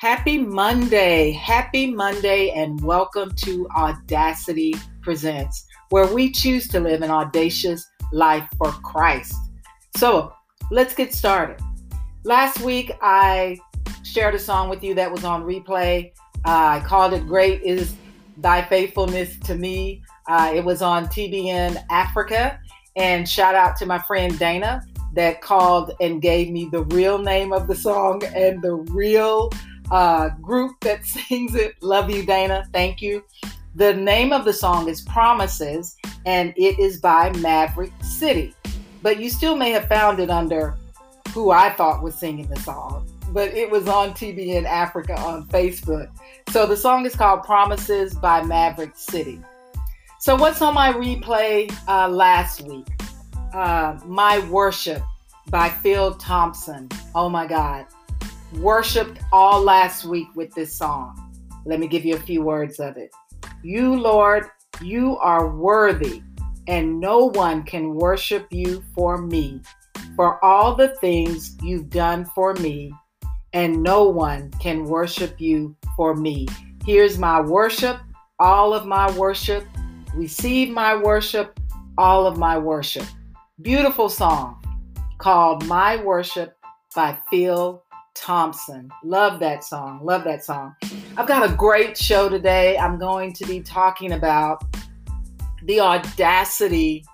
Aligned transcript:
Happy 0.00 0.38
Monday. 0.38 1.30
Happy 1.32 1.92
Monday, 1.92 2.52
and 2.52 2.82
welcome 2.82 3.30
to 3.34 3.68
Audacity 3.76 4.74
Presents, 5.02 5.66
where 5.90 6.06
we 6.06 6.32
choose 6.32 6.66
to 6.68 6.80
live 6.80 7.02
an 7.02 7.10
audacious 7.10 7.86
life 8.10 8.48
for 8.56 8.70
Christ. 8.70 9.34
So 9.98 10.32
let's 10.70 10.94
get 10.94 11.12
started. 11.12 11.62
Last 12.24 12.62
week, 12.62 12.92
I 13.02 13.58
shared 14.02 14.34
a 14.34 14.38
song 14.38 14.70
with 14.70 14.82
you 14.82 14.94
that 14.94 15.12
was 15.12 15.22
on 15.22 15.42
replay. 15.42 16.12
Uh, 16.46 16.80
I 16.80 16.82
called 16.82 17.12
it 17.12 17.26
Great 17.26 17.60
is 17.60 17.94
Thy 18.38 18.62
Faithfulness 18.62 19.38
to 19.40 19.54
Me. 19.54 20.02
Uh, 20.26 20.50
it 20.54 20.64
was 20.64 20.80
on 20.80 21.08
TBN 21.08 21.76
Africa. 21.90 22.58
And 22.96 23.28
shout 23.28 23.54
out 23.54 23.76
to 23.76 23.84
my 23.84 23.98
friend 23.98 24.38
Dana 24.38 24.80
that 25.12 25.42
called 25.42 25.92
and 26.00 26.22
gave 26.22 26.50
me 26.50 26.70
the 26.72 26.84
real 26.84 27.18
name 27.18 27.52
of 27.52 27.66
the 27.66 27.74
song 27.74 28.24
and 28.34 28.62
the 28.62 28.76
real 28.76 29.50
uh, 29.90 30.30
group 30.40 30.78
that 30.80 31.04
sings 31.06 31.54
it. 31.54 31.80
Love 31.82 32.10
you, 32.10 32.24
Dana. 32.24 32.68
Thank 32.72 33.02
you. 33.02 33.24
The 33.74 33.94
name 33.94 34.32
of 34.32 34.44
the 34.44 34.52
song 34.52 34.88
is 34.88 35.00
Promises, 35.02 35.96
and 36.26 36.52
it 36.56 36.78
is 36.78 37.00
by 37.00 37.30
Maverick 37.38 37.92
City. 38.02 38.54
But 39.02 39.20
you 39.20 39.30
still 39.30 39.56
may 39.56 39.70
have 39.70 39.88
found 39.88 40.18
it 40.18 40.28
under 40.28 40.76
who 41.32 41.50
I 41.50 41.70
thought 41.70 42.02
was 42.02 42.16
singing 42.16 42.48
the 42.48 42.58
song, 42.60 43.06
but 43.28 43.54
it 43.54 43.70
was 43.70 43.86
on 43.86 44.10
TBN 44.10 44.64
Africa 44.64 45.18
on 45.20 45.46
Facebook. 45.46 46.10
So 46.50 46.66
the 46.66 46.76
song 46.76 47.06
is 47.06 47.14
called 47.14 47.44
Promises 47.44 48.14
by 48.14 48.42
Maverick 48.42 48.96
City. 48.96 49.40
So, 50.18 50.34
what's 50.36 50.60
on 50.60 50.74
my 50.74 50.92
replay 50.92 51.72
uh, 51.88 52.08
last 52.08 52.60
week? 52.62 52.86
Uh, 53.54 53.98
my 54.04 54.40
Worship 54.48 55.02
by 55.48 55.70
Phil 55.70 56.14
Thompson. 56.16 56.90
Oh 57.14 57.30
my 57.30 57.46
God 57.46 57.86
worshiped 58.54 59.20
all 59.32 59.62
last 59.62 60.04
week 60.04 60.28
with 60.34 60.52
this 60.54 60.74
song. 60.74 61.32
Let 61.64 61.80
me 61.80 61.86
give 61.86 62.04
you 62.04 62.16
a 62.16 62.20
few 62.20 62.42
words 62.42 62.80
of 62.80 62.96
it. 62.96 63.10
You, 63.62 63.94
Lord, 64.00 64.46
you 64.80 65.18
are 65.18 65.48
worthy, 65.54 66.22
and 66.66 67.00
no 67.00 67.26
one 67.26 67.62
can 67.62 67.94
worship 67.94 68.46
you 68.50 68.82
for 68.94 69.18
me, 69.18 69.60
for 70.16 70.42
all 70.44 70.74
the 70.74 70.96
things 70.96 71.56
you've 71.62 71.90
done 71.90 72.24
for 72.34 72.54
me, 72.54 72.92
and 73.52 73.82
no 73.82 74.04
one 74.04 74.50
can 74.60 74.84
worship 74.84 75.40
you 75.40 75.76
for 75.96 76.14
me. 76.14 76.46
Here's 76.84 77.18
my 77.18 77.40
worship, 77.40 77.98
all 78.38 78.72
of 78.72 78.86
my 78.86 79.10
worship. 79.16 79.64
Receive 80.14 80.70
my 80.70 80.96
worship, 80.96 81.60
all 81.98 82.26
of 82.26 82.38
my 82.38 82.56
worship. 82.56 83.06
Beautiful 83.60 84.08
song 84.08 84.56
called 85.18 85.66
My 85.66 86.02
Worship 86.02 86.56
by 86.96 87.18
Phil 87.30 87.82
Thompson. 88.14 88.90
Love 89.04 89.40
that 89.40 89.64
song. 89.64 90.00
Love 90.02 90.24
that 90.24 90.44
song. 90.44 90.74
I've 91.16 91.28
got 91.28 91.48
a 91.48 91.54
great 91.54 91.96
show 91.96 92.28
today. 92.28 92.78
I'm 92.78 92.98
going 92.98 93.32
to 93.34 93.46
be 93.46 93.60
talking 93.60 94.12
about 94.12 94.62
the 95.64 95.80
audacity 95.80 97.04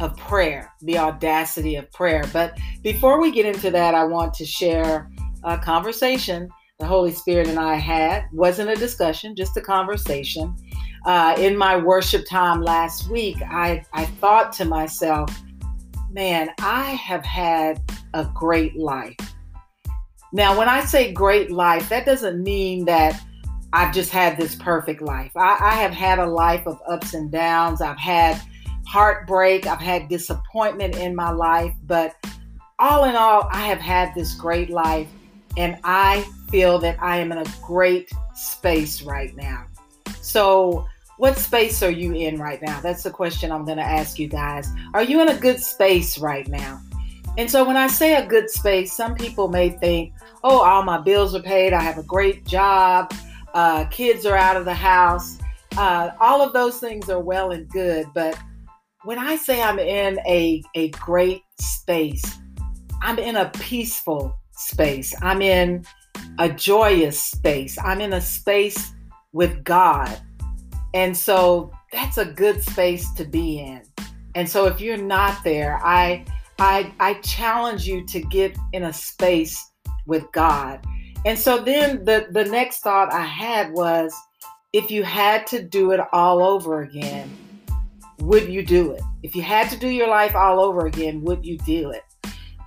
of 0.00 0.16
prayer. 0.16 0.72
The 0.82 0.98
audacity 0.98 1.76
of 1.76 1.90
prayer. 1.92 2.24
But 2.32 2.58
before 2.82 3.20
we 3.20 3.30
get 3.30 3.46
into 3.46 3.70
that, 3.70 3.94
I 3.94 4.04
want 4.04 4.34
to 4.34 4.44
share 4.44 5.10
a 5.44 5.58
conversation 5.58 6.50
the 6.78 6.86
Holy 6.86 7.10
Spirit 7.10 7.48
and 7.48 7.58
I 7.58 7.74
had. 7.74 8.26
Wasn't 8.32 8.70
a 8.70 8.76
discussion, 8.76 9.34
just 9.34 9.56
a 9.56 9.60
conversation. 9.60 10.54
Uh, 11.04 11.34
in 11.38 11.56
my 11.56 11.76
worship 11.76 12.24
time 12.26 12.62
last 12.62 13.10
week, 13.10 13.36
I, 13.42 13.84
I 13.92 14.06
thought 14.06 14.52
to 14.54 14.64
myself, 14.64 15.30
man, 16.10 16.50
I 16.60 16.90
have 16.92 17.24
had 17.24 17.82
a 18.14 18.28
great 18.34 18.76
life. 18.76 19.16
Now, 20.32 20.58
when 20.58 20.68
I 20.68 20.84
say 20.84 21.12
great 21.12 21.50
life, 21.50 21.88
that 21.88 22.04
doesn't 22.04 22.42
mean 22.42 22.84
that 22.84 23.20
I've 23.72 23.94
just 23.94 24.10
had 24.10 24.36
this 24.36 24.54
perfect 24.54 25.02
life. 25.02 25.32
I, 25.36 25.58
I, 25.60 25.74
have 25.74 25.92
had 25.92 26.18
a 26.18 26.26
life 26.26 26.66
of 26.66 26.80
ups 26.88 27.14
and 27.14 27.30
downs. 27.30 27.80
I've 27.82 27.98
had 27.98 28.40
heartbreak. 28.86 29.66
I've 29.66 29.80
had 29.80 30.08
disappointment 30.08 30.96
in 30.96 31.14
my 31.14 31.30
life. 31.30 31.74
But 31.84 32.14
all 32.78 33.04
in 33.04 33.14
all, 33.14 33.48
I 33.52 33.66
have 33.66 33.78
had 33.78 34.14
this 34.14 34.34
great 34.34 34.70
life. 34.70 35.08
And 35.56 35.78
I 35.84 36.26
feel 36.50 36.78
that 36.78 36.96
I 37.02 37.18
am 37.18 37.32
in 37.32 37.38
a 37.38 37.44
great 37.62 38.10
space 38.34 39.02
right 39.02 39.34
now. 39.36 39.66
So, 40.20 40.86
what 41.16 41.36
space 41.36 41.82
are 41.82 41.90
you 41.90 42.14
in 42.14 42.38
right 42.38 42.62
now? 42.62 42.80
That's 42.80 43.02
the 43.02 43.10
question 43.10 43.50
I'm 43.50 43.64
going 43.64 43.78
to 43.78 43.84
ask 43.84 44.18
you 44.20 44.28
guys. 44.28 44.70
Are 44.94 45.02
you 45.02 45.20
in 45.20 45.28
a 45.28 45.36
good 45.36 45.60
space 45.60 46.16
right 46.16 46.46
now? 46.46 46.80
And 47.38 47.48
so 47.48 47.62
when 47.62 47.76
I 47.76 47.86
say 47.86 48.16
a 48.16 48.26
good 48.26 48.50
space, 48.50 48.92
some 48.92 49.14
people 49.14 49.46
may 49.46 49.70
think, 49.70 50.12
oh, 50.42 50.60
all 50.60 50.82
my 50.82 50.98
bills 50.98 51.36
are 51.36 51.40
paid, 51.40 51.72
I 51.72 51.80
have 51.80 51.96
a 51.96 52.02
great 52.02 52.44
job, 52.44 53.14
uh, 53.54 53.84
kids 53.84 54.26
are 54.26 54.36
out 54.36 54.56
of 54.56 54.64
the 54.64 54.74
house. 54.74 55.38
Uh, 55.76 56.10
all 56.18 56.42
of 56.42 56.52
those 56.52 56.80
things 56.80 57.08
are 57.08 57.20
well 57.20 57.52
and 57.52 57.68
good. 57.68 58.06
But 58.12 58.36
when 59.04 59.20
I 59.20 59.36
say 59.36 59.62
I'm 59.62 59.78
in 59.78 60.18
a, 60.26 60.64
a 60.74 60.90
great 60.90 61.42
space, 61.60 62.24
I'm 63.02 63.20
in 63.20 63.36
a 63.36 63.50
peaceful 63.50 64.36
space, 64.50 65.14
I'm 65.22 65.40
in 65.40 65.84
a 66.40 66.48
joyous 66.48 67.22
space, 67.22 67.78
I'm 67.78 68.00
in 68.00 68.14
a 68.14 68.20
space 68.20 68.94
with 69.32 69.62
God. 69.62 70.20
And 70.92 71.16
so 71.16 71.70
that's 71.92 72.18
a 72.18 72.24
good 72.24 72.64
space 72.64 73.12
to 73.12 73.24
be 73.24 73.60
in. 73.60 73.82
And 74.34 74.48
so 74.48 74.66
if 74.66 74.80
you're 74.80 74.96
not 74.96 75.44
there, 75.44 75.78
I 75.84 76.24
I, 76.58 76.92
I 76.98 77.14
challenge 77.14 77.86
you 77.86 78.04
to 78.06 78.20
get 78.20 78.56
in 78.72 78.84
a 78.84 78.92
space 78.92 79.64
with 80.06 80.24
God. 80.32 80.84
And 81.24 81.38
so 81.38 81.58
then 81.58 82.04
the, 82.04 82.26
the 82.30 82.44
next 82.44 82.80
thought 82.80 83.12
I 83.12 83.24
had 83.24 83.72
was 83.72 84.14
if 84.72 84.90
you 84.90 85.04
had 85.04 85.46
to 85.48 85.62
do 85.62 85.92
it 85.92 86.00
all 86.12 86.42
over 86.42 86.82
again, 86.82 87.30
would 88.18 88.48
you 88.48 88.64
do 88.64 88.92
it? 88.92 89.02
If 89.22 89.36
you 89.36 89.42
had 89.42 89.70
to 89.70 89.76
do 89.76 89.88
your 89.88 90.08
life 90.08 90.34
all 90.34 90.60
over 90.60 90.86
again, 90.86 91.22
would 91.22 91.44
you 91.44 91.58
do 91.58 91.90
it? 91.90 92.02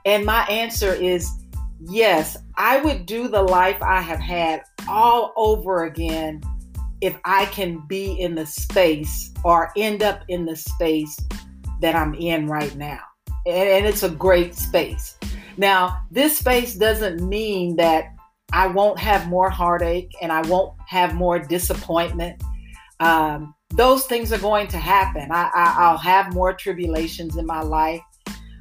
And 0.05 0.25
my 0.25 0.45
answer 0.45 0.93
is 0.93 1.29
yes, 1.81 2.37
I 2.55 2.79
would 2.79 3.05
do 3.05 3.27
the 3.27 3.41
life 3.41 3.81
I 3.81 4.01
have 4.01 4.19
had 4.19 4.63
all 4.87 5.33
over 5.35 5.83
again 5.83 6.41
if 7.01 7.17
I 7.25 7.45
can 7.45 7.85
be 7.87 8.13
in 8.13 8.35
the 8.35 8.45
space 8.45 9.31
or 9.43 9.71
end 9.75 10.01
up 10.01 10.23
in 10.29 10.45
the 10.45 10.55
space 10.55 11.17
that 11.81 11.95
I'm 11.95 12.13
in 12.13 12.47
right 12.47 12.75
now 12.75 13.01
and 13.45 13.85
it's 13.85 14.03
a 14.03 14.09
great 14.09 14.55
space. 14.55 15.17
Now, 15.57 16.03
this 16.11 16.37
space 16.37 16.75
doesn't 16.75 17.27
mean 17.27 17.75
that 17.77 18.13
I 18.53 18.67
won't 18.67 18.99
have 18.99 19.27
more 19.27 19.49
heartache 19.49 20.11
and 20.21 20.31
I 20.31 20.41
won't 20.43 20.73
have 20.87 21.13
more 21.15 21.39
disappointment. 21.39 22.41
Um, 22.99 23.55
those 23.69 24.05
things 24.05 24.31
are 24.33 24.37
going 24.37 24.67
to 24.67 24.77
happen. 24.77 25.31
I, 25.31 25.49
I, 25.53 25.75
I'll 25.77 25.97
have 25.97 26.33
more 26.33 26.53
tribulations 26.53 27.37
in 27.37 27.45
my 27.45 27.61
life, 27.61 28.01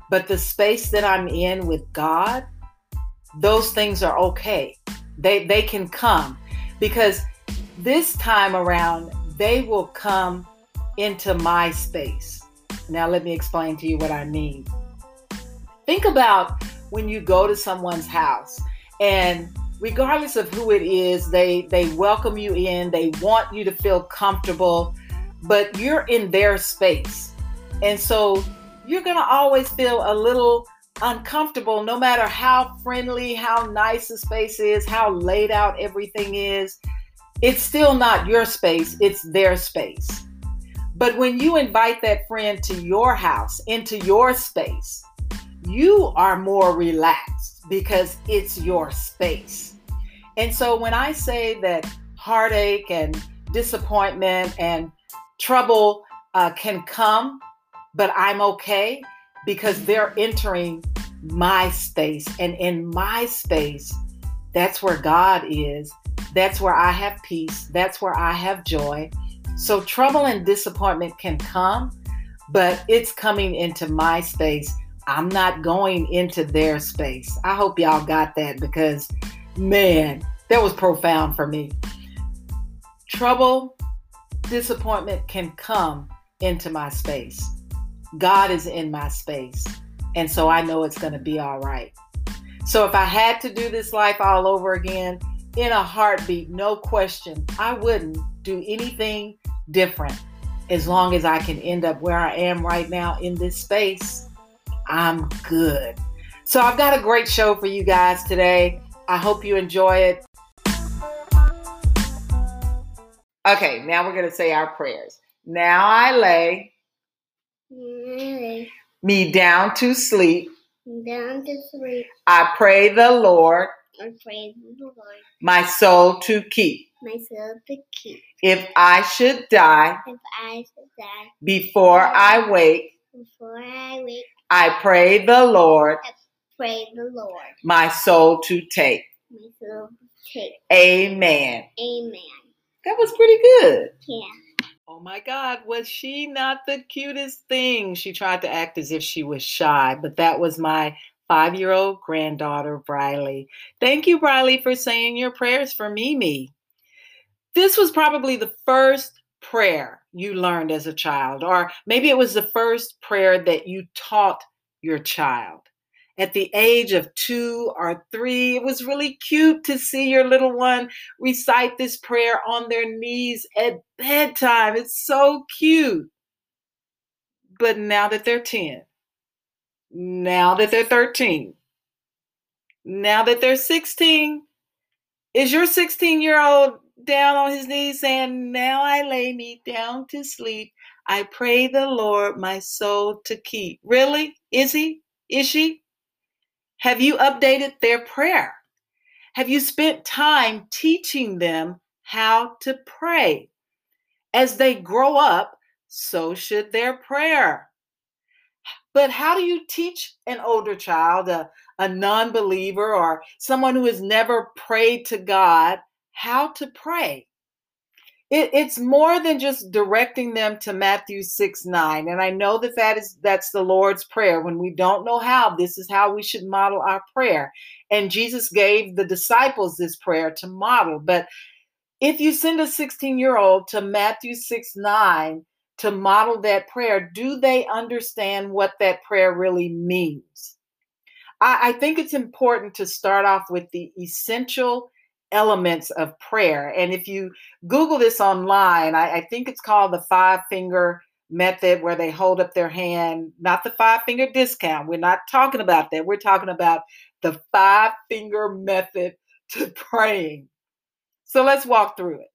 but 0.09 0.29
the 0.29 0.39
space 0.39 0.91
that 0.91 1.05
I'm 1.05 1.29
in 1.29 1.67
with 1.67 1.93
God, 1.93 2.47
those 3.39 3.73
things 3.73 4.03
are 4.03 4.19
okay. 4.19 4.77
They 5.19 5.47
they 5.47 5.63
can 5.63 5.89
come 5.89 6.39
because 6.79 7.21
this 7.79 8.15
time 8.15 8.57
around 8.57 9.13
they 9.37 9.63
will 9.63 9.87
come 9.87 10.47
into 10.97 11.35
my 11.35 11.71
space. 11.71 12.43
Now, 12.91 13.09
let 13.09 13.25
me 13.25 13.33
explain 13.33 13.77
to 13.79 13.87
you 13.87 13.97
what 13.99 14.11
I 14.11 14.25
mean. 14.25 14.67
Think 15.87 16.05
about 16.05 16.63
when 16.91 17.09
you 17.09 17.21
go 17.21 17.47
to 17.47 17.57
someone's 17.57 18.07
house 18.07 18.61
and 19.01 19.49
regardless 19.81 20.37
of 20.37 20.53
who 20.55 20.71
it 20.71 20.83
is, 20.83 21.31
they 21.31 21.63
they 21.63 21.89
welcome 21.95 22.37
you 22.37 22.55
in, 22.55 22.91
they 22.91 23.11
want 23.21 23.53
you 23.53 23.65
to 23.65 23.73
feel 23.73 24.03
comfortable, 24.03 24.95
but 25.43 25.77
you're 25.79 26.03
in 26.03 26.31
their 26.31 26.59
space. 26.59 27.33
And 27.83 27.99
so 27.99 28.45
you're 28.87 29.03
going 29.03 29.17
to 29.17 29.25
always 29.25 29.69
feel 29.71 30.03
a 30.05 30.15
little 30.15 30.67
uncomfortable 31.03 31.83
no 31.83 31.99
matter 31.99 32.27
how 32.29 32.77
friendly, 32.83 33.35
how 33.35 33.65
nice 33.67 34.09
the 34.09 34.19
space 34.19 34.61
is, 34.61 34.87
how 34.87 35.11
laid 35.11 35.51
out 35.51 35.81
everything 35.81 36.35
is. 36.35 36.79
It's 37.41 37.63
still 37.63 37.95
not 37.95 38.27
your 38.27 38.45
space, 38.45 38.99
it's 39.01 39.23
their 39.23 39.57
space. 39.57 40.27
But 41.01 41.17
when 41.17 41.41
you 41.41 41.57
invite 41.57 42.03
that 42.03 42.29
friend 42.29 42.63
to 42.63 42.75
your 42.75 43.15
house, 43.15 43.59
into 43.67 43.97
your 44.01 44.35
space, 44.35 45.03
you 45.67 46.13
are 46.15 46.39
more 46.39 46.77
relaxed 46.77 47.63
because 47.71 48.19
it's 48.29 48.61
your 48.61 48.91
space. 48.91 49.77
And 50.37 50.55
so 50.55 50.79
when 50.79 50.93
I 50.93 51.13
say 51.13 51.59
that 51.63 51.91
heartache 52.17 52.91
and 52.91 53.19
disappointment 53.51 54.55
and 54.59 54.93
trouble 55.39 56.05
uh, 56.35 56.51
can 56.51 56.83
come, 56.83 57.41
but 57.95 58.13
I'm 58.15 58.43
okay 58.43 59.03
because 59.47 59.83
they're 59.87 60.13
entering 60.19 60.85
my 61.23 61.71
space. 61.71 62.27
And 62.39 62.55
in 62.57 62.85
my 62.85 63.25
space, 63.25 63.91
that's 64.53 64.83
where 64.83 64.99
God 64.99 65.45
is. 65.49 65.91
That's 66.35 66.61
where 66.61 66.75
I 66.75 66.91
have 66.91 67.23
peace. 67.23 67.71
That's 67.73 68.03
where 68.03 68.15
I 68.15 68.33
have 68.33 68.65
joy. 68.65 69.11
So 69.61 69.83
trouble 69.83 70.25
and 70.25 70.47
disappointment 70.47 71.19
can 71.19 71.37
come, 71.37 71.91
but 72.49 72.83
it's 72.89 73.13
coming 73.13 73.57
into 73.57 73.93
my 73.93 74.23
space. 74.23 74.73
I'm 75.07 75.29
not 75.29 75.61
going 75.61 76.11
into 76.11 76.45
their 76.47 76.81
space. 76.81 77.39
I 77.45 77.55
hope 77.55 77.79
y'all 77.79 78.03
got 78.03 78.35
that 78.37 78.59
because, 78.59 79.07
man, 79.59 80.27
that 80.49 80.63
was 80.63 80.73
profound 80.73 81.37
for 81.37 81.47
me. 81.47 81.73
Trouble, 83.07 83.77
disappointment 84.49 85.29
can 85.29 85.51
come 85.53 86.09
into 86.41 86.71
my 86.71 86.89
space. 86.89 87.47
God 88.17 88.51
is 88.51 88.67
in 88.67 88.91
my 88.91 89.09
space. 89.09 89.67
And 90.17 90.29
so 90.29 90.49
I 90.49 90.63
know 90.63 90.85
it's 90.85 90.99
going 90.99 91.13
to 91.13 91.19
be 91.19 91.39
all 91.39 91.61
right. 91.61 91.93
So 92.65 92.87
if 92.87 92.95
I 92.95 93.05
had 93.05 93.43
to 93.43 93.53
do 93.53 93.69
this 93.69 93.93
life 93.93 94.23
all 94.23 94.47
over 94.47 94.73
again, 94.73 95.19
in 95.59 95.71
a 95.71 95.83
heartbeat, 95.83 96.49
no 96.49 96.77
question, 96.77 97.45
I 97.59 97.75
wouldn't 97.75 98.17
do 98.43 98.65
anything 98.67 99.37
different 99.71 100.15
as 100.69 100.87
long 100.87 101.15
as 101.15 101.25
I 101.25 101.39
can 101.39 101.59
end 101.61 101.85
up 101.85 102.01
where 102.01 102.19
I 102.19 102.35
am 102.35 102.65
right 102.65 102.89
now 102.89 103.19
in 103.21 103.35
this 103.35 103.57
space. 103.57 104.29
I'm 104.89 105.29
good. 105.49 105.97
So 106.45 106.61
I've 106.61 106.77
got 106.77 106.99
a 106.99 107.03
great 107.03 107.29
show 107.29 107.55
for 107.55 107.67
you 107.67 107.85
guys 107.85 108.25
today. 108.25 108.81
I 109.09 109.17
hope 109.17 109.45
you 109.45 109.57
enjoy 109.57 109.97
it. 109.97 110.25
Okay, 113.47 113.85
now 113.87 114.07
we're 114.07 114.13
going 114.13 114.29
to 114.29 114.31
say 114.31 114.53
our 114.53 114.75
prayers. 114.75 115.19
Now 115.47 115.87
I 115.87 116.17
lay 116.17 116.73
me 119.03 119.33
down 119.33 119.75
to 119.77 119.95
sleep. 119.95 120.51
Down 121.07 121.45
to 121.45 121.63
sleep. 121.71 122.07
I 122.27 122.53
pray 122.57 122.91
the 122.91 123.11
Lord. 123.13 123.69
I 124.01 124.13
pray 124.23 124.55
the 124.79 124.85
Lord. 124.85 124.97
My 125.41 125.65
soul 125.65 126.21
to 126.21 126.43
keep. 126.51 126.90
My 127.03 127.13
soul 127.13 127.55
to 127.67 127.77
keep. 127.93 128.23
If 128.43 128.69
I 128.77 129.03
should 129.03 129.47
die. 129.51 129.99
If 130.07 130.19
I 130.43 130.57
should 130.57 130.91
die. 130.99 131.29
Before 131.43 132.01
I 132.01 132.51
wake. 132.51 132.93
Before 133.15 133.59
I 133.59 134.03
wake. 134.05 134.25
I 134.51 134.77
pray 134.81 135.25
the 135.25 135.45
Lord. 135.45 135.99
I 136.05 136.11
pray 136.57 136.87
the 136.95 137.11
Lord. 137.13 137.37
My 137.65 137.89
soul 137.89 138.41
to 138.43 138.61
take. 138.71 139.05
My 139.31 139.49
soul 139.59 139.89
to 139.89 140.39
take. 140.39 140.53
Amen. 140.73 141.65
Amen. 141.81 142.21
That 142.85 142.97
was 142.99 143.13
pretty 143.13 143.39
good. 143.61 143.91
Yeah. 144.07 144.69
Oh 144.89 144.99
my 144.99 145.21
God, 145.21 145.61
was 145.67 145.89
she 145.89 146.27
not 146.27 146.59
the 146.67 146.83
cutest 146.89 147.47
thing? 147.49 147.95
She 147.95 148.13
tried 148.13 148.43
to 148.43 148.53
act 148.53 148.77
as 148.77 148.91
if 148.91 149.03
she 149.03 149.23
was 149.23 149.43
shy, 149.43 149.97
but 150.01 150.17
that 150.17 150.41
was 150.41 150.59
my 150.59 150.97
five 151.29 151.55
year 151.55 151.71
old 151.71 152.01
granddaughter, 152.01 152.79
Briley. 152.79 153.49
Thank 153.81 154.09
you, 154.09 154.19
Briley, 154.19 154.61
for 154.61 154.75
saying 154.75 155.17
your 155.17 155.31
prayers 155.31 155.73
for 155.73 155.91
Mimi. 155.91 156.53
This 157.55 157.77
was 157.77 157.91
probably 157.91 158.37
the 158.37 158.53
first 158.65 159.21
prayer 159.43 160.03
you 160.13 160.35
learned 160.35 160.71
as 160.71 160.87
a 160.87 160.93
child, 160.93 161.43
or 161.43 161.71
maybe 161.87 162.09
it 162.09 162.19
was 162.19 162.35
the 162.35 162.51
first 162.55 163.01
prayer 163.01 163.43
that 163.43 163.67
you 163.67 163.85
taught 163.95 164.43
your 164.83 164.99
child 164.99 165.61
at 166.19 166.35
the 166.35 166.51
age 166.55 166.93
of 166.93 167.13
two 167.15 167.73
or 167.77 168.05
three. 168.13 168.57
It 168.57 168.63
was 168.63 168.85
really 168.85 169.15
cute 169.27 169.65
to 169.65 169.79
see 169.79 170.11
your 170.11 170.29
little 170.29 170.53
one 170.53 170.91
recite 171.19 171.79
this 171.79 171.97
prayer 171.97 172.41
on 172.47 172.69
their 172.69 172.99
knees 172.99 173.47
at 173.57 173.81
bedtime. 173.99 174.77
It's 174.77 175.05
so 175.05 175.45
cute. 175.59 176.09
But 177.59 177.79
now 177.79 178.09
that 178.09 178.25
they're 178.25 178.41
10, 178.41 178.83
now 179.93 180.55
that 180.55 180.71
they're 180.71 180.85
13, 180.85 181.55
now 182.85 183.23
that 183.25 183.41
they're 183.41 183.57
16, 183.57 184.43
is 185.35 185.53
your 185.53 185.67
16 185.67 186.21
year 186.21 186.41
old 186.41 186.79
down 187.05 187.37
on 187.37 187.51
his 187.51 187.67
knees 187.67 188.01
saying, 188.01 188.53
Now 188.53 188.83
I 188.83 189.03
lay 189.03 189.33
me 189.33 189.63
down 189.67 190.07
to 190.09 190.25
sleep. 190.25 190.73
I 191.07 191.25
pray 191.25 191.67
the 191.67 191.87
Lord 191.87 192.39
my 192.39 192.59
soul 192.59 193.21
to 193.25 193.37
keep. 193.37 193.81
Really? 193.85 194.37
Is 194.51 194.73
he? 194.73 195.03
Is 195.29 195.47
she? 195.47 195.83
Have 196.79 197.01
you 197.01 197.17
updated 197.17 197.75
their 197.81 198.05
prayer? 198.05 198.55
Have 199.35 199.49
you 199.49 199.61
spent 199.61 200.05
time 200.05 200.67
teaching 200.71 201.39
them 201.39 201.81
how 202.03 202.57
to 202.63 202.79
pray? 202.87 203.51
As 204.33 204.57
they 204.57 204.75
grow 204.75 205.17
up, 205.17 205.59
so 205.89 206.35
should 206.35 206.73
their 206.73 206.97
prayer. 206.99 207.69
But 208.93 209.11
how 209.11 209.37
do 209.37 209.43
you 209.43 209.67
teach 209.69 210.15
an 210.27 210.41
older 210.41 210.75
child, 210.75 211.29
a, 211.29 211.51
a 211.79 211.89
non 211.89 212.33
believer, 212.33 212.95
or 212.95 213.23
someone 213.39 213.75
who 213.75 213.87
has 213.87 214.01
never 214.01 214.51
prayed 214.57 215.07
to 215.07 215.19
God, 215.19 215.79
how 216.21 216.53
to 216.53 216.67
pray? 216.69 217.27
it, 218.31 218.51
it's 218.53 218.79
more 218.79 219.21
than 219.21 219.41
just 219.41 219.73
directing 219.73 220.35
them 220.35 220.59
to 220.61 220.73
Matthew 220.73 221.23
6 221.23 221.67
9. 221.67 222.09
And 222.09 222.23
I 222.23 222.31
know 222.31 222.59
that, 222.59 222.77
that 222.77 222.97
is 222.97 223.17
that's 223.23 223.51
the 223.51 223.63
Lord's 223.63 224.05
prayer. 224.05 224.41
When 224.41 224.59
we 224.59 224.71
don't 224.71 225.05
know 225.05 225.19
how, 225.19 225.57
this 225.57 225.77
is 225.77 225.91
how 225.91 226.15
we 226.15 226.23
should 226.23 226.47
model 226.47 226.81
our 226.81 227.03
prayer. 227.13 227.53
And 227.91 228.11
Jesus 228.11 228.49
gave 228.49 228.95
the 228.95 229.05
disciples 229.05 229.77
this 229.77 229.97
prayer 229.97 230.31
to 230.39 230.47
model. 230.47 231.01
But 231.01 231.27
if 232.01 232.21
you 232.21 232.33
send 232.33 232.61
a 232.61 232.67
16 232.67 233.19
year 233.19 233.37
old 233.37 233.67
to 233.69 233.81
Matthew 233.81 234.35
6 234.35 234.73
9 234.77 235.45
to 235.79 235.91
model 235.91 236.41
that 236.43 236.69
prayer, 236.69 237.11
do 237.13 237.41
they 237.41 237.67
understand 237.67 238.53
what 238.53 238.75
that 238.79 239.03
prayer 239.03 239.37
really 239.37 239.71
means? 239.71 240.57
I, 241.41 241.71
I 241.71 241.73
think 241.73 241.99
it's 241.99 242.15
important 242.15 242.75
to 242.75 242.87
start 242.87 243.25
off 243.25 243.47
with 243.51 243.69
the 243.73 243.93
essential 244.01 244.93
elements 245.33 245.91
of 245.93 246.19
prayer. 246.19 246.73
And 246.77 246.93
if 246.93 247.07
you 247.07 247.33
Google 247.67 247.99
this 247.99 248.21
online, 248.21 248.95
I, 248.95 249.17
I, 249.17 249.27
think 249.31 249.49
it's 249.49 249.61
called 249.61 249.93
the 249.93 250.03
five 250.03 250.41
finger 250.49 251.03
method 251.31 251.83
where 251.83 251.95
they 251.95 252.11
hold 252.11 252.41
up 252.41 252.55
their 252.55 252.69
hand, 252.69 253.33
not 253.41 253.63
the 253.63 253.71
five 253.71 254.03
finger 254.05 254.29
discount. 254.33 254.89
We're 254.89 254.99
not 254.99 255.21
talking 255.31 255.61
about 255.61 255.91
that. 255.93 256.05
We're 256.05 256.17
talking 256.17 256.49
about 256.49 256.83
the 257.23 257.41
five 257.53 257.93
finger 258.09 258.49
method 258.49 259.15
to 259.53 259.67
praying. 259.75 260.49
So 261.25 261.45
let's 261.45 261.67
walk 261.67 261.97
through 261.97 262.21
it. 262.21 262.29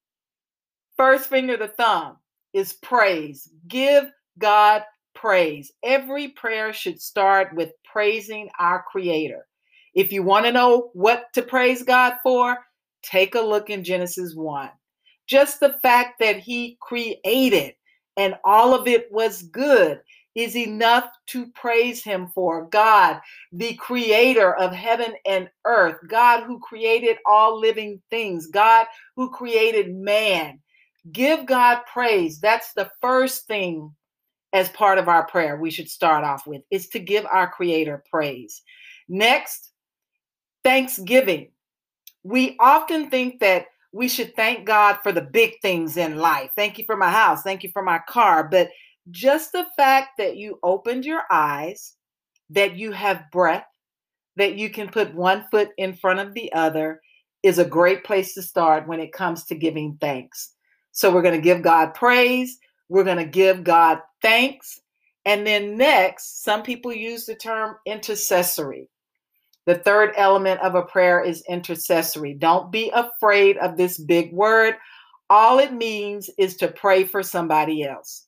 First 0.96 1.30
finger, 1.30 1.58
the 1.58 1.68
thumb, 1.68 2.18
is 2.54 2.74
praise. 2.74 3.50
Give 3.68 4.06
God 4.38 4.84
praise. 5.14 5.72
Every 5.84 6.30
prayer 6.30 6.72
should 6.72 7.02
start 7.02 7.54
with 7.54 7.72
praising 7.84 8.50
our 8.60 8.84
Creator. 8.90 9.46
If 9.94 10.12
you 10.12 10.24
want 10.24 10.46
to 10.46 10.52
know 10.52 10.92
what 10.94 11.26
to 11.34 11.42
praise 11.42 11.84
God 11.84 12.16
for, 12.24 12.58
Take 13.06 13.36
a 13.36 13.42
look 13.42 13.70
in 13.70 13.84
Genesis 13.84 14.36
1. 14.36 14.70
Just 15.28 15.60
the 15.60 15.74
fact 15.82 16.20
that 16.20 16.40
he 16.40 16.78
created 16.82 17.76
and 18.18 18.36
all 18.44 18.74
of 18.74 18.88
it 18.88 19.12
was 19.12 19.44
good 19.44 20.02
is 20.36 20.56
enough 20.56 21.10
to 21.28 21.48
praise 21.52 22.04
him 22.04 22.28
for. 22.28 22.66
God, 22.66 23.22
the 23.54 23.74
creator 23.76 24.54
of 24.56 24.74
heaven 24.74 25.14
and 25.26 25.50
earth, 25.66 25.98
God 26.08 26.44
who 26.44 26.60
created 26.60 27.18
all 27.26 27.60
living 27.60 28.02
things, 28.10 28.48
God 28.48 28.86
who 29.16 29.30
created 29.32 29.96
man. 29.96 30.60
Give 31.12 31.46
God 31.46 31.82
praise. 31.92 32.40
That's 32.40 32.74
the 32.74 32.90
first 33.02 33.48
thing 33.48 33.94
as 34.52 34.70
part 34.70 34.98
of 34.98 35.08
our 35.08 35.26
prayer 35.28 35.58
we 35.58 35.72
should 35.72 35.90
start 35.90 36.24
off 36.24 36.48
with 36.48 36.64
is 36.72 36.88
to 36.90 37.00
give 37.00 37.26
our 37.26 37.50
creator 37.50 38.04
praise. 38.10 38.62
Next, 39.08 39.72
thanksgiving 40.64 41.50
we 42.26 42.56
often 42.60 43.12
think 43.12 43.40
that 43.40 43.68
we 43.92 44.08
should 44.08 44.36
thank 44.36 44.66
God 44.66 44.98
for 45.04 45.12
the 45.12 45.22
big 45.22 45.62
things 45.62 45.96
in 45.96 46.18
life. 46.18 46.50
Thank 46.56 46.80
you 46.80 46.84
for 46.86 46.98
my 46.98 47.12
house. 47.12 47.44
Thank 47.44 47.64
you 47.64 47.70
for 47.72 47.84
my 47.84 48.00
car. 48.10 48.50
But 48.50 48.72
just 49.12 49.52
the 49.52 49.68
fact 49.78 50.18
that 50.18 50.36
you 50.36 50.58
opened 50.64 51.06
your 51.06 51.22
eyes, 51.30 51.94
that 52.50 52.78
you 52.78 52.92
have 52.94 53.30
breath, 53.32 53.68
that 54.38 54.56
you 54.56 54.72
can 54.72 54.90
put 54.90 55.14
one 55.14 55.46
foot 55.52 55.70
in 55.78 55.94
front 55.94 56.20
of 56.20 56.34
the 56.34 56.52
other 56.52 57.00
is 57.44 57.60
a 57.60 57.64
great 57.64 58.04
place 58.04 58.34
to 58.34 58.42
start 58.42 58.88
when 58.88 59.00
it 59.00 59.14
comes 59.14 59.46
to 59.46 59.56
giving 59.56 59.96
thanks. 60.02 60.56
So 60.94 61.14
we're 61.14 61.22
going 61.22 61.36
to 61.36 61.42
give 61.42 61.62
God 61.62 61.94
praise. 61.94 62.58
We're 62.90 63.04
going 63.04 63.18
to 63.18 63.26
give 63.26 63.64
God 63.64 64.00
thanks. 64.24 64.80
And 65.26 65.46
then 65.46 65.78
next, 65.78 66.44
some 66.44 66.64
people 66.64 66.92
use 66.92 67.28
the 67.28 67.36
term 67.36 67.76
intercessory. 67.86 68.90
The 69.66 69.76
third 69.76 70.14
element 70.16 70.62
of 70.62 70.76
a 70.76 70.84
prayer 70.84 71.22
is 71.22 71.44
intercessory. 71.50 72.34
Don't 72.34 72.72
be 72.72 72.92
afraid 72.92 73.58
of 73.58 73.78
this 73.78 73.98
big 73.98 74.32
word. 74.32 74.76
All 75.30 75.60
it 75.60 75.74
means 75.74 76.30
is 76.38 76.56
to 76.58 76.68
pray 76.68 77.04
for 77.04 77.24
somebody 77.24 77.84
else. 77.84 78.28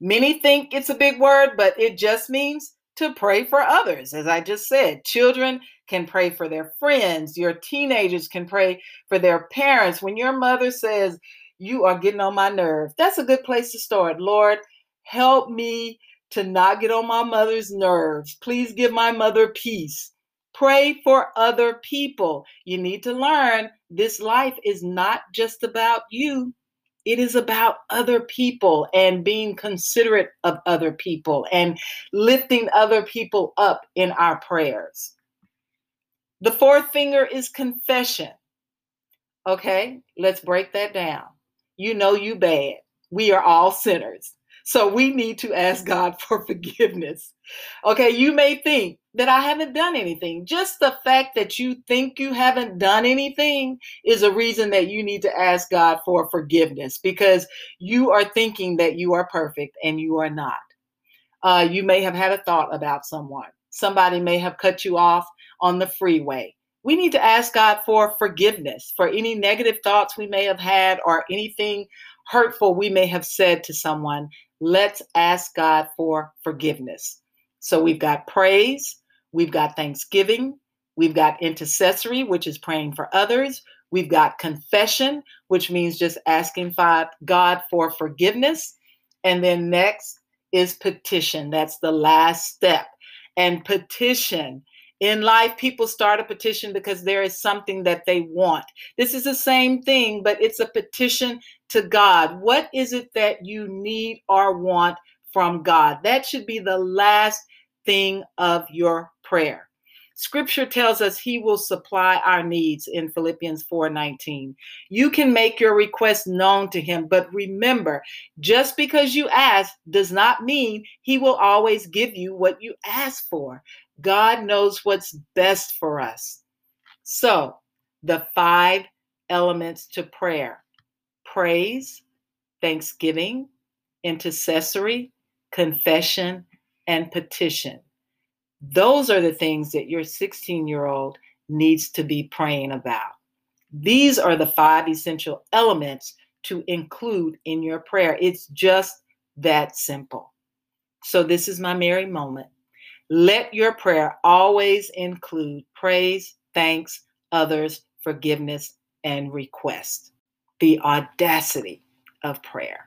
Many 0.00 0.38
think 0.40 0.74
it's 0.74 0.90
a 0.90 0.94
big 0.94 1.18
word, 1.18 1.50
but 1.56 1.78
it 1.80 1.96
just 1.96 2.28
means 2.28 2.74
to 2.96 3.14
pray 3.14 3.44
for 3.44 3.60
others. 3.60 4.12
As 4.12 4.26
I 4.26 4.40
just 4.40 4.66
said, 4.66 5.04
children 5.04 5.60
can 5.88 6.06
pray 6.06 6.30
for 6.30 6.48
their 6.48 6.72
friends, 6.78 7.36
your 7.36 7.54
teenagers 7.54 8.28
can 8.28 8.46
pray 8.46 8.82
for 9.08 9.18
their 9.18 9.48
parents. 9.52 10.02
When 10.02 10.16
your 10.16 10.36
mother 10.36 10.70
says, 10.70 11.18
You 11.58 11.84
are 11.84 11.98
getting 11.98 12.20
on 12.20 12.34
my 12.34 12.48
nerve, 12.50 12.92
that's 12.98 13.18
a 13.18 13.24
good 13.24 13.44
place 13.44 13.72
to 13.72 13.78
start. 13.78 14.20
Lord, 14.20 14.58
help 15.04 15.50
me 15.50 15.98
to 16.36 16.44
not 16.44 16.82
get 16.82 16.90
on 16.90 17.06
my 17.06 17.24
mother's 17.24 17.72
nerves. 17.72 18.36
Please 18.42 18.74
give 18.74 18.92
my 18.92 19.10
mother 19.10 19.48
peace. 19.48 20.12
Pray 20.52 21.00
for 21.02 21.28
other 21.34 21.80
people. 21.82 22.44
You 22.66 22.76
need 22.76 23.02
to 23.04 23.12
learn 23.14 23.70
this 23.88 24.20
life 24.20 24.54
is 24.62 24.82
not 24.82 25.22
just 25.34 25.62
about 25.62 26.02
you. 26.10 26.52
It 27.06 27.18
is 27.18 27.36
about 27.36 27.76
other 27.88 28.20
people 28.20 28.86
and 28.92 29.24
being 29.24 29.56
considerate 29.56 30.28
of 30.44 30.58
other 30.66 30.92
people 30.92 31.46
and 31.52 31.78
lifting 32.12 32.68
other 32.74 33.02
people 33.02 33.54
up 33.56 33.80
in 33.94 34.12
our 34.12 34.38
prayers. 34.40 35.14
The 36.42 36.52
fourth 36.52 36.90
finger 36.90 37.24
is 37.24 37.48
confession. 37.48 38.32
Okay, 39.46 40.00
let's 40.18 40.40
break 40.40 40.74
that 40.74 40.92
down. 40.92 41.24
You 41.78 41.94
know 41.94 42.12
you 42.12 42.34
bad. 42.34 42.74
We 43.10 43.32
are 43.32 43.42
all 43.42 43.70
sinners. 43.72 44.35
So 44.66 44.88
we 44.88 45.14
need 45.14 45.38
to 45.38 45.54
ask 45.54 45.86
God 45.86 46.20
for 46.20 46.44
forgiveness. 46.44 47.32
Okay, 47.84 48.10
you 48.10 48.32
may 48.32 48.56
think 48.56 48.98
that 49.14 49.28
I 49.28 49.40
haven't 49.40 49.74
done 49.74 49.94
anything. 49.94 50.44
Just 50.44 50.80
the 50.80 50.96
fact 51.04 51.36
that 51.36 51.56
you 51.56 51.76
think 51.86 52.18
you 52.18 52.32
haven't 52.32 52.78
done 52.78 53.06
anything 53.06 53.78
is 54.04 54.24
a 54.24 54.32
reason 54.32 54.70
that 54.70 54.88
you 54.88 55.04
need 55.04 55.22
to 55.22 55.38
ask 55.38 55.70
God 55.70 56.00
for 56.04 56.28
forgiveness 56.30 56.98
because 56.98 57.46
you 57.78 58.10
are 58.10 58.24
thinking 58.24 58.76
that 58.78 58.96
you 58.96 59.14
are 59.14 59.28
perfect 59.28 59.76
and 59.84 60.00
you 60.00 60.18
are 60.18 60.30
not. 60.30 60.54
Uh, 61.44 61.66
you 61.70 61.84
may 61.84 62.02
have 62.02 62.14
had 62.14 62.32
a 62.32 62.42
thought 62.42 62.74
about 62.74 63.06
someone. 63.06 63.48
Somebody 63.70 64.18
may 64.18 64.38
have 64.38 64.58
cut 64.58 64.84
you 64.84 64.98
off 64.98 65.28
on 65.60 65.78
the 65.78 65.86
freeway. 65.86 66.52
We 66.82 66.96
need 66.96 67.12
to 67.12 67.24
ask 67.24 67.54
God 67.54 67.80
for 67.86 68.16
forgiveness 68.18 68.92
for 68.96 69.08
any 69.08 69.36
negative 69.36 69.78
thoughts 69.84 70.18
we 70.18 70.26
may 70.26 70.44
have 70.44 70.60
had 70.60 70.98
or 71.06 71.24
anything 71.30 71.86
hurtful 72.26 72.74
we 72.74 72.88
may 72.88 73.06
have 73.06 73.24
said 73.24 73.62
to 73.64 73.72
someone 73.72 74.28
let's 74.60 75.02
ask 75.14 75.54
God 75.54 75.88
for 75.96 76.32
forgiveness. 76.42 77.20
So 77.60 77.82
we've 77.82 77.98
got 77.98 78.26
praise, 78.26 78.96
we've 79.32 79.50
got 79.50 79.76
thanksgiving, 79.76 80.58
we've 80.96 81.14
got 81.14 81.42
intercessory, 81.42 82.24
which 82.24 82.46
is 82.46 82.58
praying 82.58 82.94
for 82.94 83.14
others, 83.14 83.62
we've 83.90 84.08
got 84.08 84.38
confession, 84.38 85.22
which 85.48 85.70
means 85.70 85.98
just 85.98 86.18
asking 86.26 86.74
God 87.24 87.60
for 87.70 87.90
forgiveness. 87.90 88.74
And 89.24 89.42
then 89.42 89.70
next 89.70 90.18
is 90.52 90.74
petition. 90.74 91.50
That's 91.50 91.78
the 91.78 91.92
last 91.92 92.46
step. 92.54 92.86
And 93.36 93.64
petition. 93.64 94.62
In 95.00 95.20
life, 95.20 95.58
people 95.58 95.86
start 95.86 96.20
a 96.20 96.24
petition 96.24 96.72
because 96.72 97.04
there 97.04 97.22
is 97.22 97.40
something 97.40 97.82
that 97.82 98.04
they 98.06 98.22
want. 98.22 98.64
This 98.96 99.12
is 99.12 99.24
the 99.24 99.34
same 99.34 99.82
thing, 99.82 100.22
but 100.22 100.40
it's 100.40 100.60
a 100.60 100.66
petition 100.66 101.40
to 101.68 101.82
God. 101.82 102.40
What 102.40 102.70
is 102.72 102.92
it 102.92 103.10
that 103.14 103.44
you 103.44 103.68
need 103.68 104.22
or 104.28 104.58
want 104.58 104.96
from 105.32 105.62
God? 105.62 105.98
That 106.02 106.24
should 106.24 106.46
be 106.46 106.60
the 106.60 106.78
last 106.78 107.42
thing 107.84 108.24
of 108.38 108.64
your 108.70 109.10
prayer. 109.22 109.68
Scripture 110.18 110.64
tells 110.64 111.02
us 111.02 111.18
he 111.18 111.38
will 111.38 111.58
supply 111.58 112.16
our 112.24 112.42
needs 112.42 112.88
in 112.88 113.10
Philippians 113.10 113.64
4:19. 113.64 114.56
You 114.88 115.10
can 115.10 115.30
make 115.30 115.60
your 115.60 115.74
request 115.74 116.26
known 116.26 116.70
to 116.70 116.80
him, 116.80 117.06
but 117.06 117.32
remember, 117.34 118.02
just 118.40 118.78
because 118.78 119.14
you 119.14 119.28
ask 119.28 119.74
does 119.90 120.10
not 120.10 120.42
mean 120.42 120.84
he 121.02 121.18
will 121.18 121.34
always 121.34 121.86
give 121.86 122.16
you 122.16 122.34
what 122.34 122.60
you 122.62 122.74
ask 122.86 123.28
for. 123.28 123.62
God 124.00 124.42
knows 124.42 124.86
what's 124.86 125.12
best 125.34 125.76
for 125.78 126.00
us. 126.00 126.42
So, 127.02 127.58
the 128.02 128.26
five 128.34 128.86
elements 129.28 129.86
to 129.88 130.02
prayer 130.02 130.64
praise, 131.26 132.02
thanksgiving, 132.62 133.50
intercessory, 134.02 135.12
confession, 135.52 136.46
and 136.86 137.10
petition. 137.10 137.80
Those 138.72 139.10
are 139.10 139.20
the 139.20 139.32
things 139.32 139.72
that 139.72 139.88
your 139.88 140.04
16 140.04 140.66
year 140.66 140.86
old 140.86 141.18
needs 141.48 141.90
to 141.90 142.04
be 142.04 142.24
praying 142.24 142.72
about. 142.72 143.12
These 143.72 144.18
are 144.18 144.36
the 144.36 144.46
five 144.46 144.88
essential 144.88 145.44
elements 145.52 146.14
to 146.44 146.64
include 146.66 147.38
in 147.44 147.62
your 147.62 147.80
prayer. 147.80 148.16
It's 148.20 148.46
just 148.48 149.02
that 149.36 149.76
simple. 149.76 150.32
So, 151.04 151.22
this 151.22 151.48
is 151.48 151.60
my 151.60 151.74
Mary 151.74 152.06
moment. 152.06 152.48
Let 153.10 153.52
your 153.54 153.74
prayer 153.74 154.18
always 154.24 154.90
include 154.94 155.64
praise, 155.74 156.34
thanks, 156.54 157.02
others, 157.30 157.82
forgiveness, 158.00 158.74
and 159.04 159.32
request 159.32 160.12
the 160.58 160.80
audacity 160.80 161.82
of 162.24 162.42
prayer. 162.42 162.85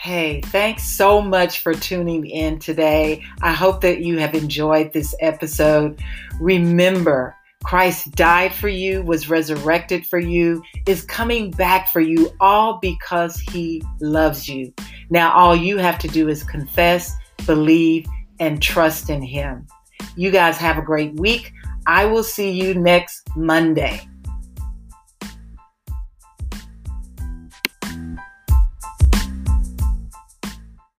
Hey, 0.00 0.40
thanks 0.46 0.84
so 0.84 1.20
much 1.20 1.58
for 1.58 1.74
tuning 1.74 2.24
in 2.24 2.58
today. 2.58 3.22
I 3.42 3.52
hope 3.52 3.82
that 3.82 4.00
you 4.00 4.18
have 4.18 4.34
enjoyed 4.34 4.94
this 4.94 5.14
episode. 5.20 6.00
Remember, 6.40 7.36
Christ 7.64 8.12
died 8.12 8.54
for 8.54 8.70
you, 8.70 9.02
was 9.02 9.28
resurrected 9.28 10.06
for 10.06 10.18
you, 10.18 10.62
is 10.86 11.04
coming 11.04 11.50
back 11.50 11.92
for 11.92 12.00
you, 12.00 12.30
all 12.40 12.78
because 12.78 13.38
he 13.38 13.82
loves 14.00 14.48
you. 14.48 14.72
Now, 15.10 15.32
all 15.32 15.54
you 15.54 15.76
have 15.76 15.98
to 15.98 16.08
do 16.08 16.30
is 16.30 16.44
confess, 16.44 17.14
believe, 17.44 18.06
and 18.38 18.62
trust 18.62 19.10
in 19.10 19.20
him. 19.20 19.66
You 20.16 20.30
guys 20.30 20.56
have 20.56 20.78
a 20.78 20.82
great 20.82 21.12
week. 21.16 21.52
I 21.86 22.06
will 22.06 22.24
see 22.24 22.50
you 22.50 22.72
next 22.72 23.28
Monday. 23.36 24.08